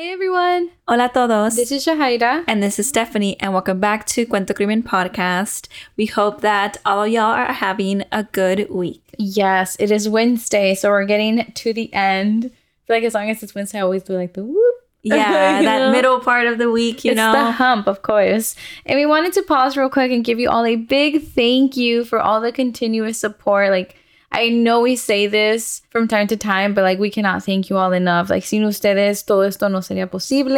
Hey 0.00 0.12
everyone, 0.14 0.70
Hola 0.88 1.04
a 1.04 1.08
todos. 1.10 1.56
this 1.56 1.70
is 1.70 1.84
Shahaira. 1.84 2.42
and 2.48 2.62
this 2.62 2.78
is 2.78 2.88
Stephanie, 2.88 3.38
and 3.38 3.52
welcome 3.52 3.80
back 3.80 4.06
to 4.06 4.24
Cuento 4.24 4.56
Crimen 4.56 4.82
Podcast. 4.82 5.68
We 5.98 6.06
hope 6.06 6.40
that 6.40 6.78
all 6.86 7.04
of 7.04 7.10
y'all 7.10 7.24
are 7.24 7.52
having 7.52 8.04
a 8.10 8.24
good 8.24 8.70
week. 8.70 9.02
Yes, 9.18 9.76
it 9.78 9.90
is 9.90 10.08
Wednesday, 10.08 10.74
so 10.74 10.88
we're 10.88 11.04
getting 11.04 11.52
to 11.52 11.74
the 11.74 11.92
end. 11.92 12.46
I 12.46 12.48
feel 12.86 12.96
like 12.96 13.04
as 13.04 13.12
long 13.12 13.28
as 13.28 13.42
it's 13.42 13.54
Wednesday, 13.54 13.76
I 13.76 13.82
always 13.82 14.02
do 14.02 14.14
like 14.14 14.32
the 14.32 14.42
whoop. 14.42 14.74
Yeah, 15.02 15.60
that 15.62 15.78
know? 15.80 15.92
middle 15.92 16.20
part 16.20 16.46
of 16.46 16.56
the 16.56 16.70
week, 16.70 17.04
you 17.04 17.10
it's 17.10 17.18
know. 17.18 17.34
the 17.34 17.52
hump, 17.52 17.86
of 17.86 18.00
course. 18.00 18.56
And 18.86 18.98
we 18.98 19.04
wanted 19.04 19.34
to 19.34 19.42
pause 19.42 19.76
real 19.76 19.90
quick 19.90 20.12
and 20.12 20.24
give 20.24 20.40
you 20.40 20.48
all 20.48 20.64
a 20.64 20.76
big 20.76 21.28
thank 21.28 21.76
you 21.76 22.06
for 22.06 22.18
all 22.18 22.40
the 22.40 22.52
continuous 22.52 23.18
support. 23.18 23.68
Like, 23.68 23.99
I 24.32 24.48
know 24.48 24.80
we 24.80 24.94
say 24.94 25.26
this 25.26 25.82
from 25.90 26.06
time 26.06 26.26
to 26.28 26.36
time, 26.36 26.72
but 26.72 26.82
like, 26.84 26.98
we 27.00 27.10
cannot 27.10 27.42
thank 27.44 27.68
you 27.68 27.76
all 27.76 27.92
enough. 27.92 28.30
Like, 28.30 28.44
sin 28.44 28.62
ustedes, 28.62 29.24
todo 29.26 29.40
esto 29.40 29.66
no 29.68 29.78
sería 29.80 30.08
posible. 30.08 30.56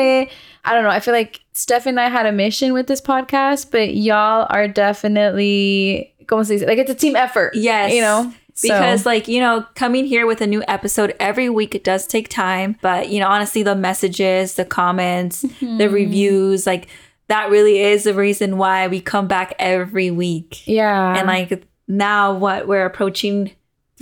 I 0.65 0.75
don't 0.75 0.85
know. 0.85 0.91
I 0.91 1.01
feel 1.01 1.15
like 1.15 1.41
Steph 1.55 1.87
and 1.87 1.99
I 1.99 2.09
had 2.11 2.27
a 2.27 2.33
mission 2.33 2.75
with 2.75 2.87
this 2.87 3.01
podcast, 3.01 3.71
but 3.71 3.95
y'all 3.95 4.47
are 4.51 4.69
definitely, 4.69 6.13
como 6.27 6.43
se 6.43 6.59
dice? 6.59 6.67
Like, 6.67 6.79
it's 6.79 6.91
a 6.91 6.95
team 6.95 7.17
effort. 7.17 7.55
Yes. 7.55 7.93
You 7.95 8.01
know? 8.03 8.33
So- 8.55 8.69
Because, 8.69 9.07
like, 9.07 9.29
you 9.29 9.41
know, 9.41 9.65
coming 9.75 10.05
here 10.05 10.27
with 10.27 10.43
a 10.43 10.47
new 10.47 10.63
episode 10.69 11.15
every 11.19 11.49
week, 11.49 11.75
it 11.75 11.85
does 11.85 12.07
take 12.07 12.29
time. 12.29 12.77
But, 12.83 13.09
you 13.09 13.19
know, 13.21 13.29
honestly, 13.29 13.63
the 13.63 13.75
messages, 13.75 14.55
the 14.55 14.67
comments, 14.67 15.43
Mm-hmm. 15.45 15.79
the 15.79 15.89
reviews, 15.89 16.67
like, 16.67 16.89
that 17.29 17.49
really 17.51 17.81
is 17.81 18.05
the 18.05 18.13
reason 18.13 18.59
why 18.59 18.89
we 18.89 19.01
come 19.01 19.27
back 19.27 19.55
every 19.59 20.11
week. 20.11 20.67
yeah. 20.69 21.17
And, 21.17 21.27
like, 21.27 21.65
now 21.89 22.35
what? 22.35 22.69
We're 22.69 22.85
approaching 22.85 23.53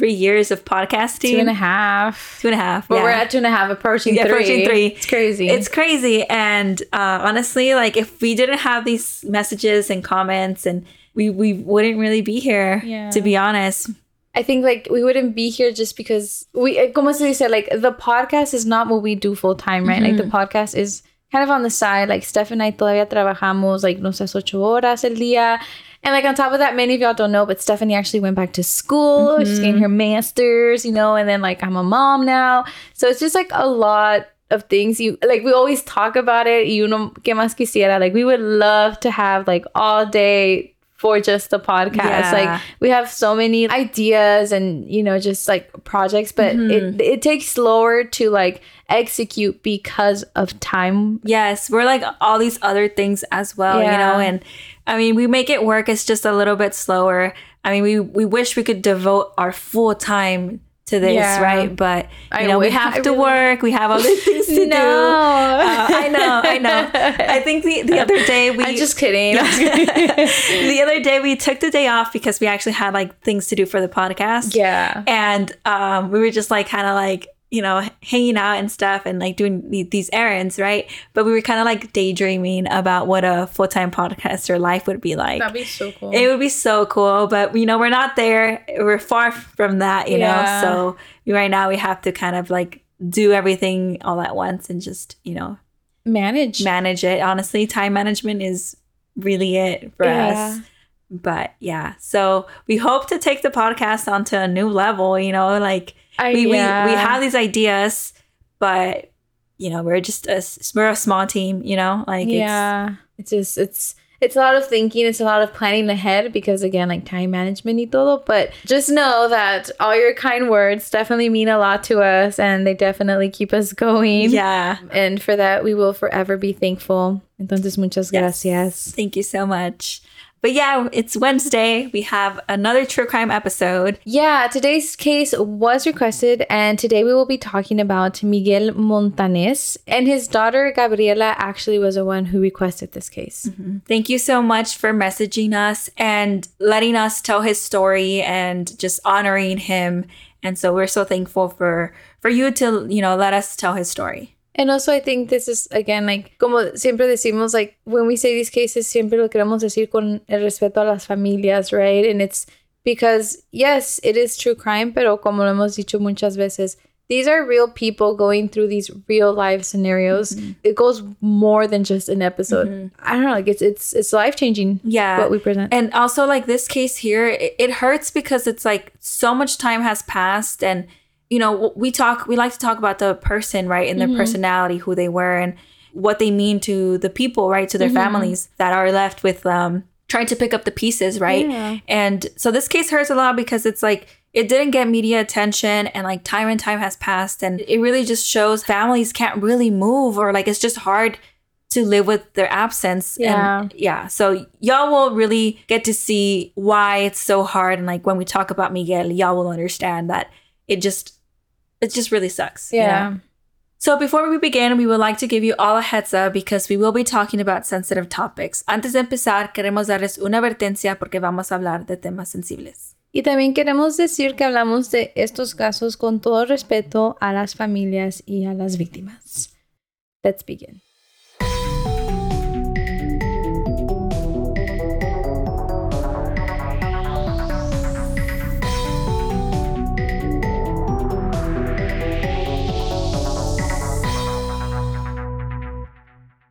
three 0.00 0.14
years 0.14 0.50
of 0.50 0.64
podcasting. 0.64 1.32
two 1.32 1.38
and 1.38 1.50
a 1.50 1.52
half. 1.54 2.38
Two 2.40 2.48
and 2.48 2.54
a 2.54 2.56
half. 2.56 2.88
Well, 2.88 3.00
yeah. 3.00 3.04
we're 3.04 3.10
at 3.10 3.30
two 3.30 3.36
and 3.36 3.46
a 3.46 3.50
half, 3.50 3.70
approaching 3.70 4.14
Yeah, 4.14 4.23
three. 4.24 4.32
approaching 4.32 4.64
three. 4.66 4.86
It's 4.86 5.06
crazy. 5.06 5.48
It's 5.50 5.68
crazy. 5.68 6.24
And 6.24 6.80
uh, 6.95 7.20
honestly, 7.23 7.74
like 7.74 7.98
if 7.98 8.20
we 8.23 8.34
didn't 8.34 8.59
have 8.59 8.86
these 8.86 9.23
messages 9.28 9.90
and 9.90 10.02
comments 10.02 10.65
and 10.65 10.87
we, 11.15 11.28
we 11.28 11.52
wouldn't 11.52 11.98
really 11.98 12.23
be 12.23 12.40
here, 12.40 12.80
Yeah. 12.84 13.10
to 13.10 13.21
be 13.21 13.37
honest. 13.37 13.90
I 14.34 14.43
think 14.43 14.65
like 14.65 14.88
we 14.90 15.04
wouldn't 15.04 15.34
be 15.34 15.51
here 15.51 15.71
just 15.71 15.96
because 15.98 16.46
we, 16.54 16.78
eh, 16.78 16.93
como 16.93 17.12
se 17.12 17.26
dice, 17.26 17.51
like 17.51 17.68
the 17.71 17.93
podcast 17.93 18.54
is 18.54 18.65
not 18.65 18.88
what 18.88 19.02
we 19.02 19.15
do 19.15 19.34
full 19.34 19.54
time, 19.54 19.87
right? 19.87 20.02
Like 20.02 20.16
the 20.16 20.30
podcast 20.38 20.74
is 20.74 21.02
kind 21.30 21.45
of 21.45 21.51
on 21.51 21.62
the 21.62 21.68
side. 21.71 22.09
Like 22.09 22.23
Steph 22.24 22.51
and 22.52 22.62
I 22.62 22.71
todavía 22.73 23.06
trabajamos 23.06 23.82
like 23.82 23.98
nuestras 23.98 24.34
ocho 24.34 24.60
horas 24.62 25.04
el 25.04 25.16
día. 25.16 25.59
And 26.02 26.15
like 26.15 26.24
on 26.24 26.34
top 26.34 26.52
of 26.52 26.59
that, 26.60 26.76
many 26.76 26.95
of 26.95 27.01
y'all 27.01 27.15
don't 27.15 27.32
know, 27.32 27.45
but 27.45 27.60
Stephanie 27.60 27.95
actually 27.95 28.20
went 28.20 28.34
back 28.34 28.54
to 28.54 28.62
school. 28.62 29.38
She's 29.40 29.59
getting 29.59 29.74
mm-hmm. 29.74 29.82
her 29.82 29.88
master's, 29.88 30.84
you 30.84 30.93
know, 30.93 31.15
and 31.15 31.29
then 31.29 31.43
like 31.43 31.62
I'm 31.62 31.76
a 31.76 31.82
mom 31.82 32.24
now. 32.24 32.65
So 32.95 33.09
it's 33.09 33.20
just 33.20 33.34
like 33.34 33.51
a 33.52 33.68
lot 33.68 34.26
of 34.51 34.65
things 34.65 34.98
you 35.01 35.16
like 35.23 35.45
we 35.45 35.52
always 35.52 35.82
talk 35.82 36.16
about 36.16 36.46
it. 36.46 36.68
You 36.68 36.88
know, 36.88 37.10
que 37.23 37.34
más 37.34 37.54
quisiera. 37.54 38.01
Like 38.01 38.15
we 38.15 38.24
would 38.24 38.40
love 38.40 38.98
to 39.01 39.10
have 39.10 39.46
like 39.46 39.65
all 39.74 40.06
day 40.06 40.74
for 41.01 41.18
just 41.18 41.48
the 41.48 41.59
podcast. 41.59 41.96
Yeah. 41.96 42.32
Like 42.32 42.60
we 42.78 42.90
have 42.90 43.10
so 43.10 43.34
many 43.34 43.68
ideas 43.71 44.52
and 44.52 44.87
you 44.90 45.02
know 45.02 45.18
just 45.18 45.48
like 45.48 45.73
projects 45.84 46.30
but 46.30 46.56
it 46.56 46.59
mm-hmm. 46.59 47.01
it 47.01 47.23
takes 47.23 47.46
slower 47.46 48.04
to 48.04 48.28
like 48.28 48.60
execute 48.90 49.62
because 49.62 50.24
of 50.37 50.59
time 50.60 51.18
Yes, 51.24 51.71
we're 51.71 51.87
like 51.87 52.02
all 52.21 52.38
these 52.38 52.59
other 52.60 52.87
things 52.87 53.24
as 53.32 53.56
well, 53.56 53.80
you 53.80 53.90
know, 53.90 54.18
and 54.18 54.45
I 54.91 54.96
mean, 54.99 55.15
we 55.15 55.27
make 55.27 55.49
it 55.51 55.65
work. 55.65 55.88
It's 55.88 56.05
just 56.05 56.24
a 56.27 56.33
little 56.33 56.57
bit 56.57 56.74
slower. 56.74 57.33
I 57.65 57.71
mean, 57.73 57.83
we, 57.83 58.01
we 58.01 58.24
wish 58.24 58.57
we 58.57 58.63
could 58.65 58.83
devote 58.83 59.33
our 59.38 59.52
full 59.52 59.95
time 59.95 60.60
to 60.87 60.99
this, 60.99 61.15
Yeah. 61.15 61.41
right? 61.41 61.74
But, 61.77 62.07
you 62.07 62.10
I 62.41 62.46
know, 62.46 62.59
we 62.59 62.71
have 62.71 62.95
I 62.95 63.01
to 63.01 63.11
really- 63.11 63.18
work. 63.21 63.63
We 63.63 63.71
have 63.73 63.91
other 63.93 64.15
things 64.16 64.47
to 64.47 64.66
no 64.66 64.66
do. 64.66 64.77
Uh, 64.77 65.87
I 66.05 66.09
know, 66.09 66.41
I 66.44 66.59
know. 66.59 66.91
I 66.93 67.41
think 67.47 67.62
the, 67.65 67.83
the 67.83 68.00
other 68.00 68.19
day 68.27 68.50
we 68.50 68.65
i'm 68.65 68.77
just 68.77 68.97
kidding 68.99 69.34
the 69.37 70.81
other 70.83 71.00
day 71.00 71.21
we 71.21 71.37
took 71.37 71.61
the 71.61 71.71
day 71.71 71.87
off 71.88 72.12
because 72.12 72.41
we 72.41 72.47
actually 72.49 72.72
had 72.72 72.94
like 72.94 73.21
things 73.21 73.47
to 73.49 73.55
do 73.56 73.67
for 73.67 73.81
the 73.81 73.89
podcast. 73.89 74.55
yeah 74.56 75.05
And 75.06 75.53
um, 75.65 76.11
we 76.11 76.19
were 76.21 76.31
just 76.31 76.50
like 76.50 76.69
kind 76.69 76.87
of 76.87 76.95
like, 76.95 77.29
you 77.50 77.61
know, 77.62 77.83
hanging 78.03 78.37
out 78.37 78.55
and 78.59 78.71
stuff 78.71 79.03
and 79.06 79.19
like 79.19 79.37
doing 79.37 79.69
these 79.91 80.09
errands, 80.12 80.59
right? 80.59 80.88
But 81.15 81.25
we 81.25 81.33
were 81.33 81.41
kind 81.41 81.59
of 81.59 81.65
like 81.65 81.93
daydreaming 81.93 82.69
about 82.71 83.09
what 83.09 83.25
a 83.25 83.49
full 83.49 83.66
time 83.66 83.91
podcaster 83.91 84.59
life 84.61 84.87
would 84.87 85.00
be 85.00 85.16
like. 85.16 85.41
that'd 85.41 85.55
be 85.55 85.65
so 85.65 85.91
cool 85.93 86.12
it 86.12 86.28
would 86.28 86.38
be 86.41 86.49
so 86.49 86.87
cool, 86.87 87.27
but 87.27 87.56
you 87.56 87.66
know, 87.66 87.78
we're 87.78 87.88
not 87.88 88.15
there. 88.16 88.65
We're 88.78 88.99
far 89.00 89.33
from 89.33 89.81
that, 89.81 90.09
you 90.09 90.19
Yeah. 90.19 90.43
know. 90.44 90.61
So 90.61 90.97
right 91.33 91.50
now 91.50 91.69
we 91.69 91.77
have 91.77 92.00
to 92.03 92.12
kind 92.12 92.37
of 92.37 92.50
like 92.50 92.83
do 93.09 93.33
everything 93.33 93.99
all 94.03 94.21
at 94.21 94.37
once 94.37 94.71
and 94.71 94.81
just, 94.81 95.17
you 95.25 95.34
know, 95.34 95.59
manage 96.05 96.62
manage 96.62 97.03
it. 97.05 97.21
Honestly, 97.21 97.67
time 97.67 97.93
management 97.94 98.43
is 98.43 98.77
really 99.17 99.56
it 99.56 99.93
for 99.97 100.06
Yeah. 100.06 100.28
us. 100.28 100.61
But 101.11 101.55
yeah, 101.59 101.94
so 101.99 102.47
we 102.69 102.77
hope 102.77 103.09
to 103.09 103.19
take 103.19 103.43
the 103.43 103.50
podcast 103.50 104.06
onto 104.11 104.37
a 104.37 104.47
new 104.47 104.69
level. 104.69 105.19
You 105.19 105.32
know, 105.32 105.59
like 105.59 105.94
I, 106.20 106.32
we, 106.34 106.53
yeah. 106.53 106.84
we 106.86 106.92
we 106.92 106.97
have 106.97 107.20
these 107.20 107.34
ideas, 107.34 108.12
but 108.58 109.10
you 109.58 109.70
know, 109.70 109.82
we're 109.82 110.00
just 110.00 110.26
a 110.26 110.36
s- 110.36 110.72
we're 110.75 110.88
a 110.88 110.97
small 110.97 111.26
team. 111.26 111.62
You 111.64 111.76
know, 111.76 112.04
like 112.06 112.28
it's, 112.28 112.34
yeah 112.34 112.94
it's 113.19 113.31
just 113.31 113.58
it's 113.58 113.94
it's 114.22 114.36
a 114.36 114.38
lot 114.38 114.54
of 114.56 114.66
thinking 114.66 115.04
it's 115.06 115.20
a 115.20 115.25
lot 115.25 115.42
of 115.42 115.53
planning 115.53 115.88
ahead 115.88 116.32
because 116.32 116.62
again 116.62 116.88
like 116.88 117.04
time 117.04 117.31
management 117.31 117.78
y 117.78 117.84
todo 117.84 118.22
but 118.26 118.50
just 118.64 118.88
know 118.91 119.28
that 119.28 119.70
all 119.81 119.94
your 119.97 120.14
kind 120.14 120.48
words 120.50 120.91
definitely 120.91 121.28
mean 121.28 121.48
a 121.48 121.58
lot 121.58 121.82
to 121.84 122.00
us 122.00 122.38
and 122.38 122.66
they 122.66 122.75
definitely 122.75 123.28
keep 123.31 123.52
us 123.52 123.72
going 123.72 124.31
yeah. 124.31 124.76
and 124.92 125.22
for 125.22 125.37
that 125.37 125.64
we 125.64 125.72
will 125.75 125.92
forever 125.92 126.37
be 126.37 126.52
thankful 126.52 127.20
entonces 127.41 127.76
muchas 127.78 128.10
Yes. 128.12 128.20
gracias 128.20 128.92
Thank 128.94 129.16
you 129.16 129.22
so 129.22 129.47
much. 129.47 130.00
But 130.43 130.53
yeah, 130.53 130.89
it's 130.93 131.17
Wednesday. 131.17 131.91
We 131.93 132.03
have 132.03 132.41
another 132.49 132.87
true 132.87 133.06
crime 133.06 133.31
episode. 133.31 133.99
yeah 134.05 134.49
today's 134.51 134.97
case 134.97 135.34
was 135.37 135.87
requested 135.87 136.47
and 136.49 136.78
today 136.78 137.05
we 137.05 137.12
will 137.12 137.27
be 137.27 137.39
talking 137.39 137.78
about 137.81 138.23
miguel 138.23 138.73
montanez 138.73 139.77
and 139.87 140.06
his 140.06 140.27
daughter 140.29 140.73
gabriela 140.75 141.34
actually 141.39 141.79
was 141.79 141.95
the 141.95 142.05
one 142.05 142.25
who 142.27 142.41
requested 142.41 142.93
this 142.93 143.09
case 143.09 143.47
mm-hmm. 143.50 143.79
Thank 143.87 144.09
you 144.09 144.19
so 144.19 144.43
much 144.43 144.77
for 144.77 144.93
messaging 144.93 145.53
us 145.53 145.91
and 145.97 146.49
letting 146.59 146.97
us 146.97 147.21
tell 147.21 147.43
his 147.43 147.61
story 147.61 148.23
and 148.23 148.79
just 148.79 149.00
honoring 149.05 149.59
him. 149.59 150.05
And 150.43 150.59
so 150.59 150.73
we're 150.75 150.87
so 150.87 151.05
thankful 151.05 151.49
for 151.49 151.93
for 152.21 152.31
you 152.31 152.50
to, 152.53 152.87
you 152.89 153.03
know, 153.03 153.17
let 153.17 153.33
us 153.34 153.56
tell 153.56 153.75
his 153.75 153.91
story. 153.91 154.37
And 154.55 154.71
also, 154.71 154.93
I 154.93 155.00
think 155.00 155.31
this 155.31 155.49
is 155.49 155.69
again 155.71 156.06
like 156.06 156.38
como 156.38 156.75
siempre 156.75 157.06
decimos, 157.06 157.55
like 157.55 157.78
when 157.84 158.06
we 158.06 158.16
say 158.16 158.34
these 158.34 158.50
cases, 158.50 158.87
siempre 158.87 159.19
lo 159.19 159.28
queremos 159.28 159.61
decir 159.61 159.91
con 159.91 160.21
el 160.28 160.41
respeto 160.41 160.78
a 160.78 160.84
las 160.84 161.06
familias, 161.06 161.72
right? 161.72 162.05
And 162.05 162.21
it's 162.21 162.47
because 162.84 163.43
yes, 163.53 164.00
it 164.03 164.16
is 164.16 164.37
true 164.37 164.55
crime, 164.55 164.93
pero 164.93 165.16
como 165.19 165.44
lo 165.44 165.50
hemos 165.50 165.77
dicho 165.77 166.00
muchas 166.00 166.37
veces, 166.37 166.77
these 167.11 167.27
are 167.27 167.44
real 167.44 167.69
people 167.69 168.15
going 168.15 168.49
through 168.49 168.69
these 168.69 168.88
real 169.09 169.34
life 169.34 169.65
scenarios. 169.65 170.33
Mm-hmm. 170.33 170.53
It 170.62 170.77
goes 170.77 171.03
more 171.21 171.67
than 171.67 171.82
just 171.82 172.09
an 172.09 172.22
episode. 172.22 172.69
Mm-hmm. 172.69 172.87
I 173.00 173.12
don't 173.15 173.25
know, 173.25 173.32
like 173.32 173.49
it's 173.49 173.61
it's 173.61 173.93
it's 173.93 174.12
life 174.12 174.37
changing. 174.37 174.81
Yeah. 174.84 175.19
what 175.19 175.31
we 175.31 175.38
present. 175.38 175.75
And 175.75 175.93
also 175.93 176.25
like 176.25 176.47
this 176.47 176.69
case 176.69 176.97
here, 176.97 177.27
it, 177.27 177.56
it 177.59 177.71
hurts 177.72 178.11
because 178.11 178.47
it's 178.47 178.65
like 178.65 178.93
so 179.00 179.34
much 179.34 179.59
time 179.59 179.82
has 179.82 180.03
passed 180.03 180.62
and 180.62 180.87
you 181.31 181.39
know, 181.39 181.73
we 181.77 181.91
talk 181.91 182.27
we 182.27 182.37
like 182.37 182.53
to 182.53 182.59
talk 182.59 182.77
about 182.77 182.99
the 182.99 183.15
person, 183.15 183.69
right? 183.69 183.89
And 183.89 184.01
their 184.01 184.09
personality, 184.09 184.79
who 184.79 184.95
they 184.95 185.09
were 185.09 185.39
and 185.39 185.55
what 185.93 186.19
they 186.19 186.31
mean 186.31 186.61
to 186.61 186.99
the 186.99 187.09
people, 187.09 187.49
right? 187.49 187.69
To 187.69 187.79
their 187.79 187.89
families 187.89 188.51
that 188.59 188.73
are 188.73 188.93
left 188.93 189.23
with 189.23 189.47
um 189.47 189.85
trying 190.09 190.27
to 190.27 190.37
pick 190.37 190.53
up 190.53 190.65
the 190.65 190.73
pieces, 190.73 191.21
right? 191.21 191.49
Yeah. 191.49 191.79
And 191.87 192.27
so 192.37 192.51
this 192.51 192.67
case 192.67 192.91
hurts 192.91 193.11
a 193.11 193.15
lot 193.15 193.37
because 193.37 193.65
it's 193.65 193.83
like 193.83 194.09
it 194.33 194.49
didn't 194.49 194.73
get 194.73 194.89
media 194.89 195.21
attention 195.21 195.87
and 195.89 196.05
like 196.05 196.25
time 196.25 196.49
and 196.49 196.59
time 196.59 196.81
has 196.81 196.97
passed 196.97 197.43
and 197.43 197.61
it 197.62 197.79
really 197.79 198.05
just 198.05 198.27
shows 198.27 198.65
families 198.65 199.12
can't 199.12 199.41
really 199.43 199.71
move 199.71 200.19
or 200.19 200.33
like 200.33 200.49
it's 200.49 200.59
just 200.59 200.79
hard 200.79 201.19
to 201.71 201.85
live 201.85 202.06
with 202.09 202.33
their 202.35 202.53
absence. 202.53 203.17
Yeah. 203.21 203.61
And 203.61 203.75
yeah. 203.76 204.09
So 204.09 204.47
y'all 204.59 204.91
will 204.91 205.15
really 205.15 205.62
get 205.69 205.85
to 205.85 205.94
see 205.94 206.50
why 206.56 206.99
it's 206.99 207.21
so 207.21 207.44
hard. 207.44 207.79
And 207.79 207.87
like 207.87 208.05
when 208.05 208.17
we 208.17 208.25
talk 208.25 208.50
about 208.50 208.73
Miguel, 208.73 209.12
y'all 209.12 209.37
will 209.37 209.49
understand 209.49 210.11
that 210.11 210.31
it 210.67 210.83
just 210.83 211.19
it 211.81 211.93
just 211.93 212.11
really 212.11 212.29
sucks. 212.29 212.73
you 212.73 212.81
know? 212.81 212.87
yeah. 212.87 213.15
So 213.79 213.97
before 213.97 214.29
we 214.29 214.37
begin, 214.37 214.77
we 214.77 214.87
would 214.87 215.00
like 215.00 215.17
to 215.21 215.27
give 215.27 215.43
you 215.43 215.55
all 215.59 215.79
a 215.79 215.81
heads 215.81 216.12
up 216.12 216.35
because 216.35 216.69
we 216.69 216.77
will 216.77 216.93
be 216.93 217.03
talking 217.03 217.41
about 217.41 217.65
sensitive 217.65 218.11
topics. 218.11 218.62
Antes 218.69 218.93
de 218.93 219.00
empezar, 219.00 219.55
queremos 219.55 219.87
darles 219.87 220.19
una 220.19 220.37
advertencia 220.38 220.99
porque 220.99 221.19
vamos 221.19 221.50
a 221.50 221.55
hablar 221.55 221.87
de 221.87 221.97
temas 221.97 222.29
sensibles. 222.29 222.94
Y 223.11 223.23
también 223.23 223.55
queremos 223.55 223.97
decir 223.97 224.37
que 224.37 224.44
hablamos 224.44 224.91
de 224.91 225.12
estos 225.17 225.55
casos 225.55 225.97
con 225.97 226.21
todo 226.21 226.44
respeto 226.44 227.17
a 227.21 227.32
las 227.32 227.55
familias 227.55 228.23
y 228.26 228.44
a 228.44 228.53
las 228.53 228.76
víctimas. 228.76 229.56
Let's 230.23 230.44
begin. 230.44 230.83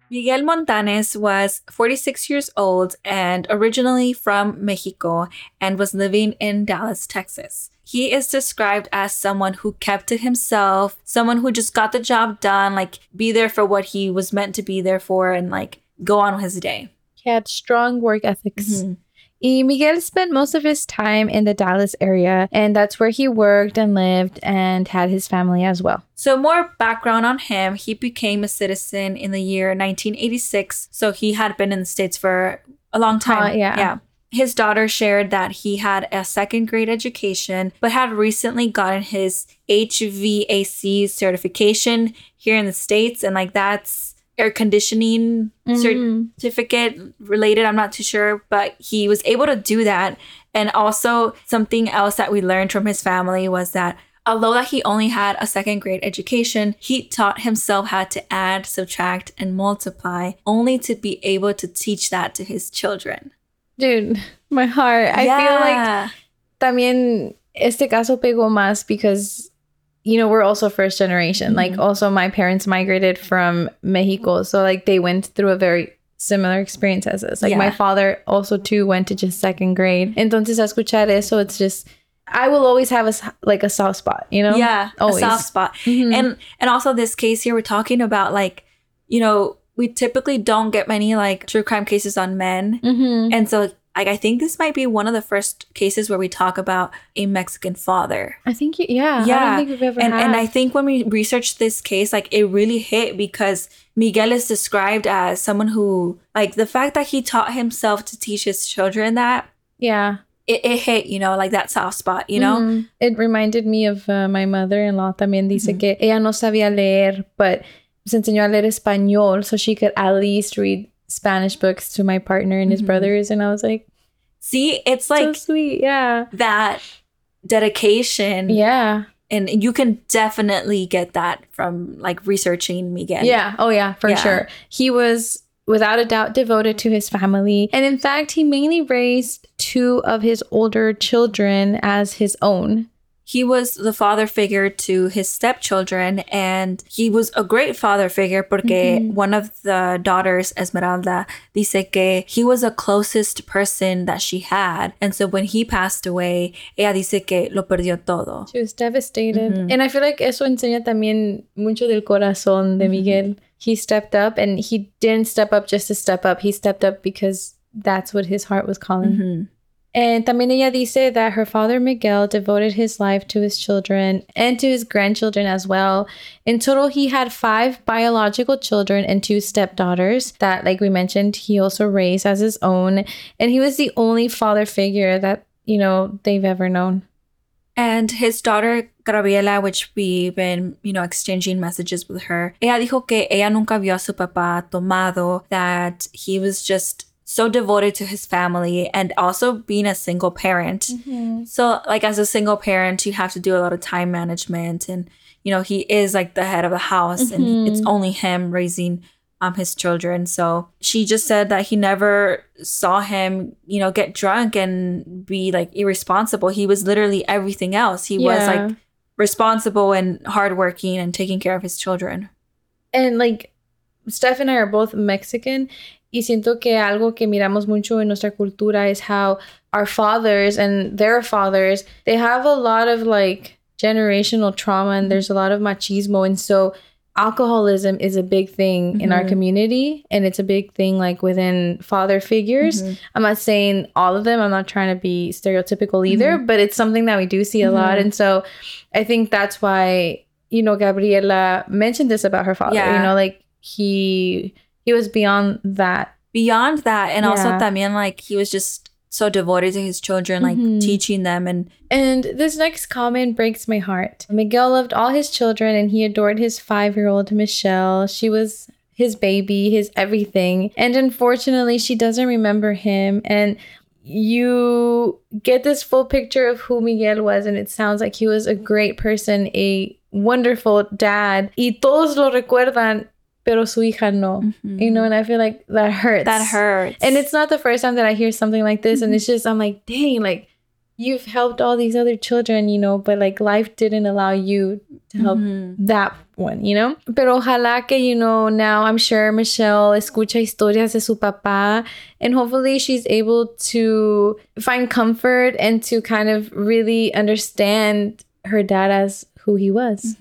Miguel 0.10 0.44
Montanez 0.44 1.16
was 1.16 1.62
46 1.70 2.30
years 2.30 2.50
old 2.58 2.96
and 3.06 3.46
originally 3.50 4.12
from 4.14 4.64
Mexico 4.64 5.28
and 5.62 5.78
was 5.78 5.94
living 5.94 6.34
in 6.40 6.66
Dallas, 6.66 7.06
Texas. 7.06 7.70
He 7.84 8.12
is 8.12 8.28
described 8.28 8.88
as 8.92 9.14
someone 9.14 9.54
who 9.56 9.74
kept 9.74 10.08
to 10.08 10.18
himself, 10.18 10.98
someone 11.04 11.38
who 11.40 11.52
just 11.52 11.74
got 11.74 11.92
the 11.92 12.00
job 12.00 12.40
done, 12.40 12.76
like 12.76 13.00
be 13.16 13.32
there 13.32 13.50
for 13.50 13.66
what 13.66 13.86
he 13.86 14.10
was 14.10 14.34
meant 14.34 14.56
to 14.56 14.62
be 14.64 14.82
there 14.82 15.00
for 15.00 15.32
and 15.32 15.50
like 15.50 15.82
go 16.04 16.20
on 16.20 16.36
with 16.36 16.44
his 16.44 16.60
day. 16.60 16.90
He 17.16 17.30
had 17.30 17.48
strong 17.48 18.00
work 18.02 18.24
ethics. 18.24 18.66
Mhm. 18.68 18.98
Miguel 19.42 20.02
spent 20.02 20.32
most 20.32 20.54
of 20.54 20.64
his 20.64 20.86
time 20.86 21.30
in 21.30 21.46
the 21.46 21.54
Dallas 21.54 21.96
area, 22.02 22.50
and 22.52 22.76
that's 22.76 23.00
where 23.00 23.10
he 23.10 23.28
worked 23.28 23.78
and 23.78 23.94
lived 23.94 24.40
and 24.44 24.88
had 24.88 25.10
his 25.10 25.28
family 25.28 25.64
as 25.64 25.82
well. 25.82 26.04
So, 26.16 26.36
more 26.36 26.76
background 26.78 27.26
on 27.26 27.40
him. 27.40 27.76
He 27.76 27.94
became 27.94 28.44
a 28.44 28.50
citizen 28.50 29.16
in 29.16 29.32
the 29.32 29.42
year 29.42 29.70
1986. 29.70 30.90
So, 30.92 31.12
he 31.12 31.34
had 31.34 31.56
been 31.56 31.72
in 31.72 31.80
the 31.80 31.86
States 31.86 32.18
for 32.18 32.62
a 32.92 33.00
long 33.00 33.20
time. 33.20 33.54
Uh, 33.54 33.56
yeah. 33.56 33.78
Yeah. 33.78 33.98
His 34.32 34.54
daughter 34.54 34.88
shared 34.88 35.32
that 35.32 35.52
he 35.52 35.78
had 35.78 36.08
a 36.12 36.24
second 36.24 36.68
grade 36.68 36.90
education, 36.90 37.72
but 37.80 37.92
had 37.92 38.12
recently 38.12 38.70
gotten 38.70 39.02
his 39.02 39.48
HVAC 39.70 41.10
certification 41.10 42.14
here 42.38 42.56
in 42.56 42.66
the 42.66 42.74
States. 42.74 43.24
And, 43.24 43.34
like, 43.34 43.54
that's 43.54 44.09
air 44.40 44.50
conditioning 44.52 45.52
Mhm. 45.68 46.30
certificate 46.40 47.00
related. 47.20 47.66
I'm 47.66 47.76
not 47.76 47.92
too 47.92 48.04
sure, 48.04 48.44
but 48.50 48.76
he 48.80 49.08
was 49.08 49.22
able 49.26 49.46
to 49.46 49.56
do 49.56 49.84
that. 49.84 50.18
And 50.54 50.72
also, 50.72 51.34
something 51.46 51.90
else 51.90 52.16
that 52.16 52.32
we 52.32 52.42
learned 52.42 52.72
from 52.72 52.86
his 52.86 53.02
family 53.02 53.48
was 53.48 53.72
that 53.72 53.98
although 54.26 54.54
that 54.54 54.68
he 54.70 54.82
only 54.84 55.10
had 55.10 55.36
a 55.40 55.46
second 55.48 55.80
grade 55.80 56.00
education, 56.04 56.76
he 56.80 57.04
taught 57.08 57.42
himself 57.42 57.88
how 57.88 58.04
to 58.06 58.22
add, 58.34 58.66
subtract, 58.66 59.32
and 59.38 59.56
multiply, 59.56 60.32
only 60.46 60.78
to 60.80 60.96
be 60.96 61.20
able 61.24 61.54
to 61.54 61.68
teach 61.68 62.10
that 62.10 62.34
to 62.36 62.44
his 62.44 62.70
children. 62.70 63.32
Dude, 63.78 64.20
my 64.50 64.66
heart. 64.66 65.10
I 65.16 65.24
feel 65.24 65.56
like 65.60 65.76
Yeah. 65.76 66.10
también 66.60 67.36
este 67.56 67.88
caso 67.90 68.18
pegó 68.20 68.50
más 68.50 68.86
because 68.86 69.49
you 70.10 70.18
know 70.20 70.28
we're 70.32 70.48
also 70.52 70.70
first 70.70 70.98
generation 71.04 71.50
like 71.62 71.74
Mhm. 71.74 71.80
also 71.86 72.06
my 72.22 72.28
parents 72.40 72.66
migrated 72.76 73.18
from 73.30 73.70
mexico 73.82 74.44
so 74.44 74.56
like 74.70 74.82
they 74.90 75.00
went 75.08 75.24
through 75.36 75.52
a 75.58 75.60
very 75.68 75.84
similar 76.18 76.60
experience 76.60 77.06
as 77.16 77.24
us 77.24 77.42
like 77.46 77.56
my 77.66 77.72
father 77.82 78.08
also 78.26 78.58
too 78.70 78.82
went 78.94 79.06
to 79.08 79.16
just 79.24 79.40
second 79.40 79.76
grade 79.80 80.10
entonces 80.18 80.58
escuchar 80.66 81.08
eso 81.20 81.38
it's 81.46 81.58
just 81.58 81.88
i 82.44 82.46
will 82.52 82.66
always 82.66 82.90
have 82.90 83.06
a 83.08 83.14
like 83.52 83.64
a 83.64 83.70
soft 83.70 83.98
spot 84.04 84.28
you 84.36 84.44
know 84.46 84.56
yeah, 84.56 84.90
always. 85.00 85.24
a 85.24 85.30
soft 85.30 85.46
spot. 85.52 85.72
Mhm. 85.86 86.14
And 86.18 86.28
and 86.60 86.68
also 86.70 86.94
this 86.94 87.16
case 87.16 87.40
here, 87.46 87.54
we're 87.58 87.62
talking 87.78 88.02
about 88.02 88.34
like, 88.42 88.58
you 89.08 89.20
know, 89.24 89.58
we 89.80 89.88
typically 89.88 90.38
don't 90.38 90.72
get 90.72 90.88
many 90.88 91.16
like 91.26 91.40
true 91.48 91.64
crime 91.64 91.86
cases 91.86 92.18
on 92.18 92.38
men. 92.38 92.80
Mhm. 92.84 93.34
And 93.36 93.50
so 93.50 93.72
like 94.00 94.08
I 94.08 94.18
think 94.24 94.40
this 94.40 94.58
might 94.58 94.74
be 94.82 94.86
one 94.88 95.08
of 95.08 95.14
the 95.14 95.22
first 95.32 95.56
cases 95.82 96.10
where 96.10 96.20
we 96.24 96.30
talk 96.30 96.56
about 96.58 96.88
a 97.16 97.26
Mexican 97.26 97.76
father. 97.76 98.24
i 98.46 98.54
think 98.60 98.80
you, 98.80 98.86
yeah 98.90 99.24
i 99.24 99.26
Yeah. 99.28 99.40
don't 99.46 99.58
think 99.58 99.70
we've 99.74 99.88
ever 99.92 100.00
And 100.04 100.14
had. 100.14 100.24
and 100.24 100.34
I 100.44 100.46
think 100.48 100.68
when 100.74 100.86
we 100.92 101.04
researched 101.20 101.56
this 101.60 101.82
case, 101.92 102.10
like 102.16 102.28
it 102.32 102.46
really 102.60 102.80
hit 102.94 103.18
because 103.26 103.60
Miguel 103.96 104.32
is 104.32 104.48
described 104.48 105.06
as 105.08 105.42
someone 105.48 105.70
who 105.76 106.18
like 106.40 106.52
the 106.56 106.66
fact 106.76 106.92
that 106.96 107.08
he 107.14 107.20
taught 107.22 107.52
himself 107.62 107.98
to 108.10 108.16
teach 108.26 108.44
his 108.46 108.60
children 108.74 109.16
that 109.16 109.40
yeah 109.78 110.10
it, 110.48 110.62
it 110.66 110.80
hit, 110.88 111.06
you 111.14 111.20
know, 111.20 111.38
like 111.38 111.52
that 111.52 111.70
soft 111.70 111.98
spot, 112.02 112.24
you 112.34 112.40
know? 112.40 112.58
Mhm. 112.58 112.88
It 113.00 113.14
reminded 113.26 113.66
me 113.68 113.86
of 113.86 114.10
uh, 114.10 114.28
my 114.28 114.46
mother-in-law 114.56 115.12
también 115.14 115.48
dice 115.48 115.70
Mhm. 115.74 115.80
que 115.80 115.98
ella 116.00 116.18
no 116.20 116.32
sabía 116.32 116.70
leer, 116.76 117.26
but 117.38 117.62
se 118.08 118.18
enseñó 118.18 118.42
a 118.46 118.48
leer 118.50 118.66
español 118.66 119.44
so 119.46 119.56
she 119.58 119.76
could 119.76 119.94
at 119.96 120.14
least 120.16 120.58
read 120.58 120.88
Spanish 121.10 121.58
books 121.58 121.92
to 121.94 122.04
my 122.06 122.18
partner 122.20 122.60
and 122.60 122.72
his 122.72 122.82
Mhm. 122.82 122.86
brothers 122.86 123.30
and 123.32 123.44
I 123.44 123.52
was 123.52 123.64
like, 123.64 123.86
See, 124.40 124.82
it's 124.86 125.08
so 125.08 125.16
like 125.16 125.36
sweet. 125.36 125.82
Yeah. 125.82 126.26
that 126.32 126.80
dedication 127.46 128.50
Yeah. 128.50 129.04
and 129.32 129.50
you 129.64 129.74
can 129.74 130.00
definitely 130.08 130.86
get 130.86 131.14
that 131.14 131.44
from 131.52 131.96
like 132.00 132.26
researching 132.26 132.94
Miguel. 132.94 133.26
Yeah. 133.26 133.56
Oh 133.60 133.70
yeah, 133.70 133.94
for 133.94 134.10
Yeah. 134.10 134.16
sure. 134.16 134.48
He 134.70 134.90
was 134.90 135.44
without 135.68 136.00
a 136.00 136.06
doubt 136.06 136.34
devoted 136.34 136.78
to 136.80 136.90
his 136.90 137.10
family. 137.10 137.70
And 137.74 137.86
in 137.86 137.98
fact, 138.00 138.32
he 138.32 138.44
mainly 138.44 138.82
raised 138.82 139.48
two 139.58 140.02
of 140.04 140.22
his 140.24 140.44
older 140.52 140.94
children 140.94 141.80
as 141.84 142.14
his 142.14 142.36
own. 142.42 142.88
He 143.32 143.44
was 143.44 143.76
the 143.76 143.94
father 143.94 144.26
figure 144.26 144.72
to 144.88 145.08
his 145.10 145.30
stepchildren, 145.30 146.20
and 146.32 146.84
he 146.90 147.12
was 147.12 147.30
a 147.36 147.44
great 147.44 147.76
father 147.76 148.10
figure 148.10 148.42
porque 148.42 148.98
Mhm. 149.00 149.14
one 149.14 149.36
of 149.36 149.52
the 149.62 150.00
daughters, 150.02 150.52
Esmeralda, 150.58 151.28
dice 151.54 151.86
que 151.92 152.24
he 152.28 152.44
was 152.44 152.62
the 152.62 152.72
closest 152.72 153.46
person 153.46 154.06
that 154.08 154.20
she 154.20 154.40
had. 154.40 154.94
And 155.00 155.14
so 155.14 155.28
when 155.28 155.44
he 155.44 155.64
passed 155.64 156.08
away, 156.08 156.54
ella 156.76 156.94
dice 156.94 157.24
que 157.24 157.50
lo 157.52 157.68
perdió 157.68 157.98
todo. 158.04 158.48
She 158.52 158.60
was 158.60 158.74
devastated. 158.74 159.54
Mhm. 159.54 159.72
And 159.74 159.84
I 159.84 159.90
feel 159.90 160.02
like 160.02 160.22
eso 160.22 160.44
enseña 160.46 160.84
también 160.84 161.44
mucho 161.56 161.88
del 161.88 162.02
corazón 162.04 162.80
de 162.80 162.86
Mhm. 162.86 162.90
Miguel. 162.92 163.36
He 163.60 163.76
stepped 163.76 164.16
up 164.16 164.40
and 164.40 164.58
he 164.60 164.90
didn't 165.00 165.28
step 165.28 165.54
up 165.54 165.68
just 165.68 165.88
to 165.90 165.94
step 165.94 166.26
up. 166.26 166.40
He 166.42 166.52
stepped 166.52 166.84
up 166.84 167.04
because 167.04 167.54
that's 167.76 168.12
what 168.12 168.26
his 168.26 168.46
heart 168.46 168.66
was 168.68 168.80
calling. 168.80 169.50
And 169.94 170.24
también 170.24 170.52
ella 170.52 170.72
dice 170.72 171.12
that 171.14 171.34
her 171.34 171.46
father 171.46 171.80
Miguel 171.80 172.28
devoted 172.28 172.74
his 172.74 173.00
life 173.00 173.28
to 173.30 173.42
his 173.42 173.58
children 173.58 174.24
and 174.36 174.60
to 174.60 174.68
his 174.68 174.84
grandchildren 174.84 175.48
as 175.48 175.68
well. 175.68 176.08
In 176.46 176.60
total, 176.60 176.88
he 176.88 177.08
had 177.08 177.34
five 177.34 177.84
biological 177.86 178.58
children 178.58 179.04
and 179.04 179.24
two 179.24 179.42
stepdaughters 179.42 180.34
that, 180.34 180.64
like 180.64 180.80
we 180.80 180.90
mentioned, 180.90 181.36
he 181.36 181.60
also 181.60 181.88
raised 181.88 182.26
as 182.26 182.40
his 182.40 182.58
own. 182.62 183.04
And 183.40 183.50
he 183.52 183.60
was 183.60 183.78
the 183.78 183.92
only 183.98 184.28
father 184.28 184.66
figure 184.66 185.18
that, 185.18 185.46
you 185.66 185.80
know, 185.80 186.20
they've 186.24 186.46
ever 186.46 186.70
known. 186.70 187.04
And 187.76 188.12
his 188.12 188.42
daughter 188.42 188.92
Gabriela, 189.06 189.62
which 189.62 189.90
we've 189.96 190.36
been, 190.36 190.78
you 190.84 190.94
know, 190.94 191.02
exchanging 191.02 191.60
messages 191.60 192.08
with 192.08 192.24
her, 192.24 192.54
ella 192.62 192.78
dijo 192.78 193.08
que 193.08 193.26
ella 193.32 193.50
nunca 193.50 193.80
vio 193.80 193.96
a 193.96 194.00
su 194.00 194.14
papá 194.14 194.70
tomado, 194.70 195.46
that 195.50 196.08
he 196.14 196.40
was 196.40 196.62
just 196.62 197.09
so 197.32 197.48
devoted 197.48 197.94
to 197.94 198.06
his 198.08 198.26
family 198.26 198.90
and 198.90 199.14
also 199.16 199.54
being 199.54 199.86
a 199.86 199.94
single 199.94 200.32
parent. 200.32 200.90
So, 201.46 201.80
like, 201.86 202.04
as 202.04 202.18
a 202.18 202.26
single 202.26 202.58
parent, 202.58 203.06
you 203.06 203.14
have 203.14 203.32
to 203.34 203.40
do 203.40 203.56
a 203.56 203.60
lot 203.60 203.72
of 203.72 203.80
time 203.82 204.10
management. 204.10 204.90
And, 204.90 205.08
you 205.44 205.52
know, 205.54 205.62
he 205.62 205.82
is 205.82 206.16
like 206.16 206.34
the 206.34 206.44
head 206.46 206.66
of 206.66 206.72
the 206.72 206.80
house 206.96 207.30
and 207.30 207.46
Mhm. 207.46 207.68
it's 207.68 207.82
only 207.86 208.10
him 208.12 208.50
raising 208.50 209.04
um, 209.42 209.54
his 209.54 209.76
children. 209.76 210.26
So 210.26 210.70
she 210.82 211.06
just 211.06 211.28
said 211.28 211.50
that 211.50 211.68
he 211.68 211.76
never 211.76 212.44
saw 212.64 213.00
him, 213.00 213.56
you 213.68 213.80
know, 213.80 213.92
get 213.92 214.16
drunk 214.16 214.56
and 214.56 215.24
be 215.24 215.52
like 215.52 215.70
irresponsible. 215.76 216.50
He 216.50 216.66
was 216.66 216.84
literally 216.84 217.22
everything 217.28 217.76
else. 217.76 218.06
He 218.08 218.18
was 218.18 218.40
like 218.48 218.76
responsible 219.18 219.94
and 219.94 220.26
hardworking 220.26 220.98
and 220.98 221.14
taking 221.14 221.40
care 221.40 221.56
of 221.56 221.62
his 221.62 221.78
children. 221.78 222.30
And 222.92 223.20
like 223.20 223.54
Steph 224.08 224.40
and 224.40 224.50
I 224.50 224.56
are 224.56 224.66
both 224.66 224.94
Mexican. 224.96 225.70
Y 226.12 226.22
siento 226.24 226.60
que 226.60 226.78
algo 226.78 227.14
que 227.16 227.28
miramos 227.28 227.68
mucho 227.68 228.00
en 228.02 228.08
nuestra 228.08 228.32
cultura 228.32 228.90
is 228.90 229.02
how 229.02 229.38
our 229.74 229.86
fathers 229.86 230.58
and 230.58 230.98
their 230.98 231.22
fathers, 231.22 231.84
they 232.06 232.16
have 232.18 232.46
a 232.46 232.56
lot 232.56 232.88
of 232.88 233.04
like 233.04 233.60
generational 233.78 234.56
trauma 234.56 234.92
and 234.92 235.12
there's 235.12 235.30
a 235.30 235.34
lot 235.34 235.52
of 235.52 235.62
machismo. 235.62 236.26
And 236.26 236.40
so 236.40 236.74
alcoholism 237.16 237.98
is 238.00 238.16
a 238.16 238.24
big 238.24 238.50
thing 238.50 239.02
in 239.02 239.12
our 239.12 239.24
Mhm. 239.24 239.28
community 239.30 240.06
and 240.10 240.26
it's 240.26 240.40
a 240.40 240.44
big 240.44 240.74
thing 240.74 240.98
like 240.98 241.22
within 241.22 241.78
father 241.82 242.20
figures. 242.20 242.82
Mhm. 242.82 242.98
I'm 243.14 243.22
not 243.24 243.38
saying 243.38 243.88
all 243.96 244.16
of 244.16 244.24
them. 244.24 244.40
I'm 244.40 244.52
not 244.52 244.68
trying 244.68 244.96
to 244.96 245.00
be 245.00 245.32
stereotypical 245.34 246.08
either, 246.08 246.38
but 246.38 246.60
it's 246.60 246.76
something 246.78 247.06
that 247.06 247.18
we 247.18 247.26
do 247.26 247.44
see 247.44 247.62
a 247.62 247.72
lot. 247.72 247.98
Mhm. 247.98 248.02
And 248.02 248.14
so 248.16 248.44
I 248.96 249.04
think 249.04 249.32
that's 249.32 249.62
why, 249.62 250.24
you 250.50 250.64
know, 250.64 250.76
Gabriela 250.76 251.66
mentioned 251.68 252.10
this 252.10 252.24
about 252.24 252.46
her 252.46 252.56
father. 252.56 252.76
Yeah. 252.76 252.98
You 252.98 253.04
know, 253.04 253.14
like 253.16 253.42
he 253.60 254.54
he 254.90 254.94
was 254.94 255.08
beyond 255.08 255.60
that. 255.64 256.06
Beyond 256.34 256.80
that, 256.90 257.08
and 257.16 257.26
also 257.26 257.50
Yeah. 257.50 257.60
también 257.60 257.94
like 257.94 258.22
he 258.30 258.36
was 258.36 258.50
just 258.58 258.90
so 259.10 259.30
devoted 259.30 259.74
to 259.74 259.82
his 259.82 260.00
children, 260.00 260.44
like 260.44 260.58
Mhm. 260.58 260.80
teaching 260.82 261.24
them 261.24 261.48
and 261.48 261.70
And 261.92 262.24
this 262.42 262.56
next 262.56 262.86
comment 263.00 263.36
breaks 263.36 263.68
my 263.68 263.80
heart. 263.80 264.28
Miguel 264.30 264.70
loved 264.78 264.94
all 264.94 265.10
his 265.10 265.32
children 265.32 265.72
and 265.76 265.90
he 265.90 266.06
adored 266.06 266.38
his 266.38 266.60
five 266.60 266.96
year 266.96 267.08
old 267.08 267.32
Michelle. 267.32 268.06
She 268.06 268.30
was 268.30 268.70
his 268.94 269.16
baby, 269.16 269.72
his 269.72 269.90
everything. 269.96 270.70
And 270.78 270.96
unfortunately, 270.96 271.78
she 271.80 271.96
doesn't 271.96 272.28
remember 272.28 272.74
him. 272.74 273.22
And 273.26 273.58
you 274.04 275.18
get 275.44 275.64
this 275.64 275.82
full 275.84 276.06
picture 276.06 276.48
of 276.48 276.60
who 276.62 276.82
Miguel 276.82 277.24
was, 277.24 277.46
and 277.48 277.58
it 277.58 277.70
sounds 277.70 278.02
like 278.02 278.16
he 278.16 278.28
was 278.28 278.46
a 278.48 278.56
great 278.56 278.98
person, 278.98 279.48
a 279.56 279.98
wonderful 280.12 280.88
dad. 280.96 281.50
Y 281.58 281.78
todos 281.82 282.18
lo 282.18 282.30
recuerdan, 282.32 283.08
pero 283.50 283.66
su 283.66 283.82
hija 283.82 284.12
no. 284.14 284.44
You 284.64 284.92
know, 284.92 285.04
and 285.04 285.14
I 285.14 285.24
feel 285.24 285.40
like 285.40 285.66
that 285.70 285.92
hurts. 285.92 286.26
that 286.26 286.46
hurts. 286.46 286.98
And 287.02 287.18
it's 287.18 287.34
not 287.34 287.50
the 287.50 287.58
first 287.58 287.82
time 287.82 287.96
that 287.96 288.06
I 288.06 288.14
hear 288.14 288.32
something 288.32 288.64
like 288.64 288.82
this. 288.84 289.02
And 289.02 289.12
Mhm. 289.12 289.16
it's 289.16 289.26
just, 289.26 289.48
I'm 289.48 289.58
like, 289.58 289.86
dang, 289.88 290.22
like, 290.22 290.46
you've 290.98 291.26
helped 291.26 291.62
all 291.62 291.78
these 291.78 291.96
other 291.96 292.16
children, 292.18 292.68
you 292.70 292.78
know, 292.78 292.98
but 293.00 293.18
like 293.18 293.40
life 293.40 293.74
didn't 293.78 294.06
allow 294.06 294.32
you 294.32 294.82
to 295.12 295.18
help 295.18 295.40
that 295.80 296.12
one, 296.36 296.64
you 296.66 296.76
know? 296.76 296.96
Pero 297.16 297.40
ojalá 297.40 297.88
que, 297.88 297.98
you 297.98 298.14
know, 298.16 298.50
now 298.50 298.84
I'm 298.84 298.98
sure 298.98 299.32
Michelle 299.32 299.92
escucha 299.96 300.42
historias 300.42 300.92
de 300.92 301.00
su 301.00 301.16
papá 301.16 301.86
and 302.20 302.34
hopefully 302.36 302.78
she's 302.80 303.08
able 303.10 303.48
to 303.72 304.36
find 304.60 304.90
comfort 304.90 305.56
and 305.58 305.82
to 305.84 306.02
kind 306.02 306.28
of 306.28 306.52
really 306.52 307.14
understand 307.16 308.26
her 308.46 308.62
dad 308.62 308.92
as 308.92 309.26
who 309.46 309.56
he 309.56 309.72
was. 309.72 310.18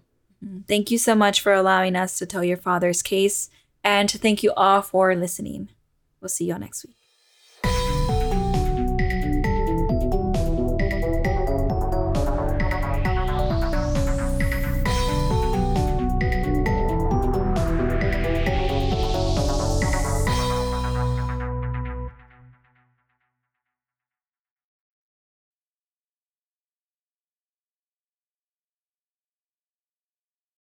Mm-hmm. 0.44 0.64
Thank 0.68 0.92
you 0.92 0.98
so 0.98 1.16
much 1.16 1.40
for 1.40 1.54
allowing 1.54 1.96
us 1.96 2.18
to 2.18 2.26
tell 2.26 2.44
your 2.44 2.58
father's 2.58 3.02
case. 3.02 3.50
And 3.82 4.10
to 4.10 4.18
thank 4.18 4.44
you 4.44 4.52
all 4.58 4.82
for 4.82 5.16
listening. 5.16 5.70
We'll 6.20 6.28
see 6.28 6.48
you 6.48 6.54
all 6.54 6.60
next 6.60 6.86
week. 6.86 6.98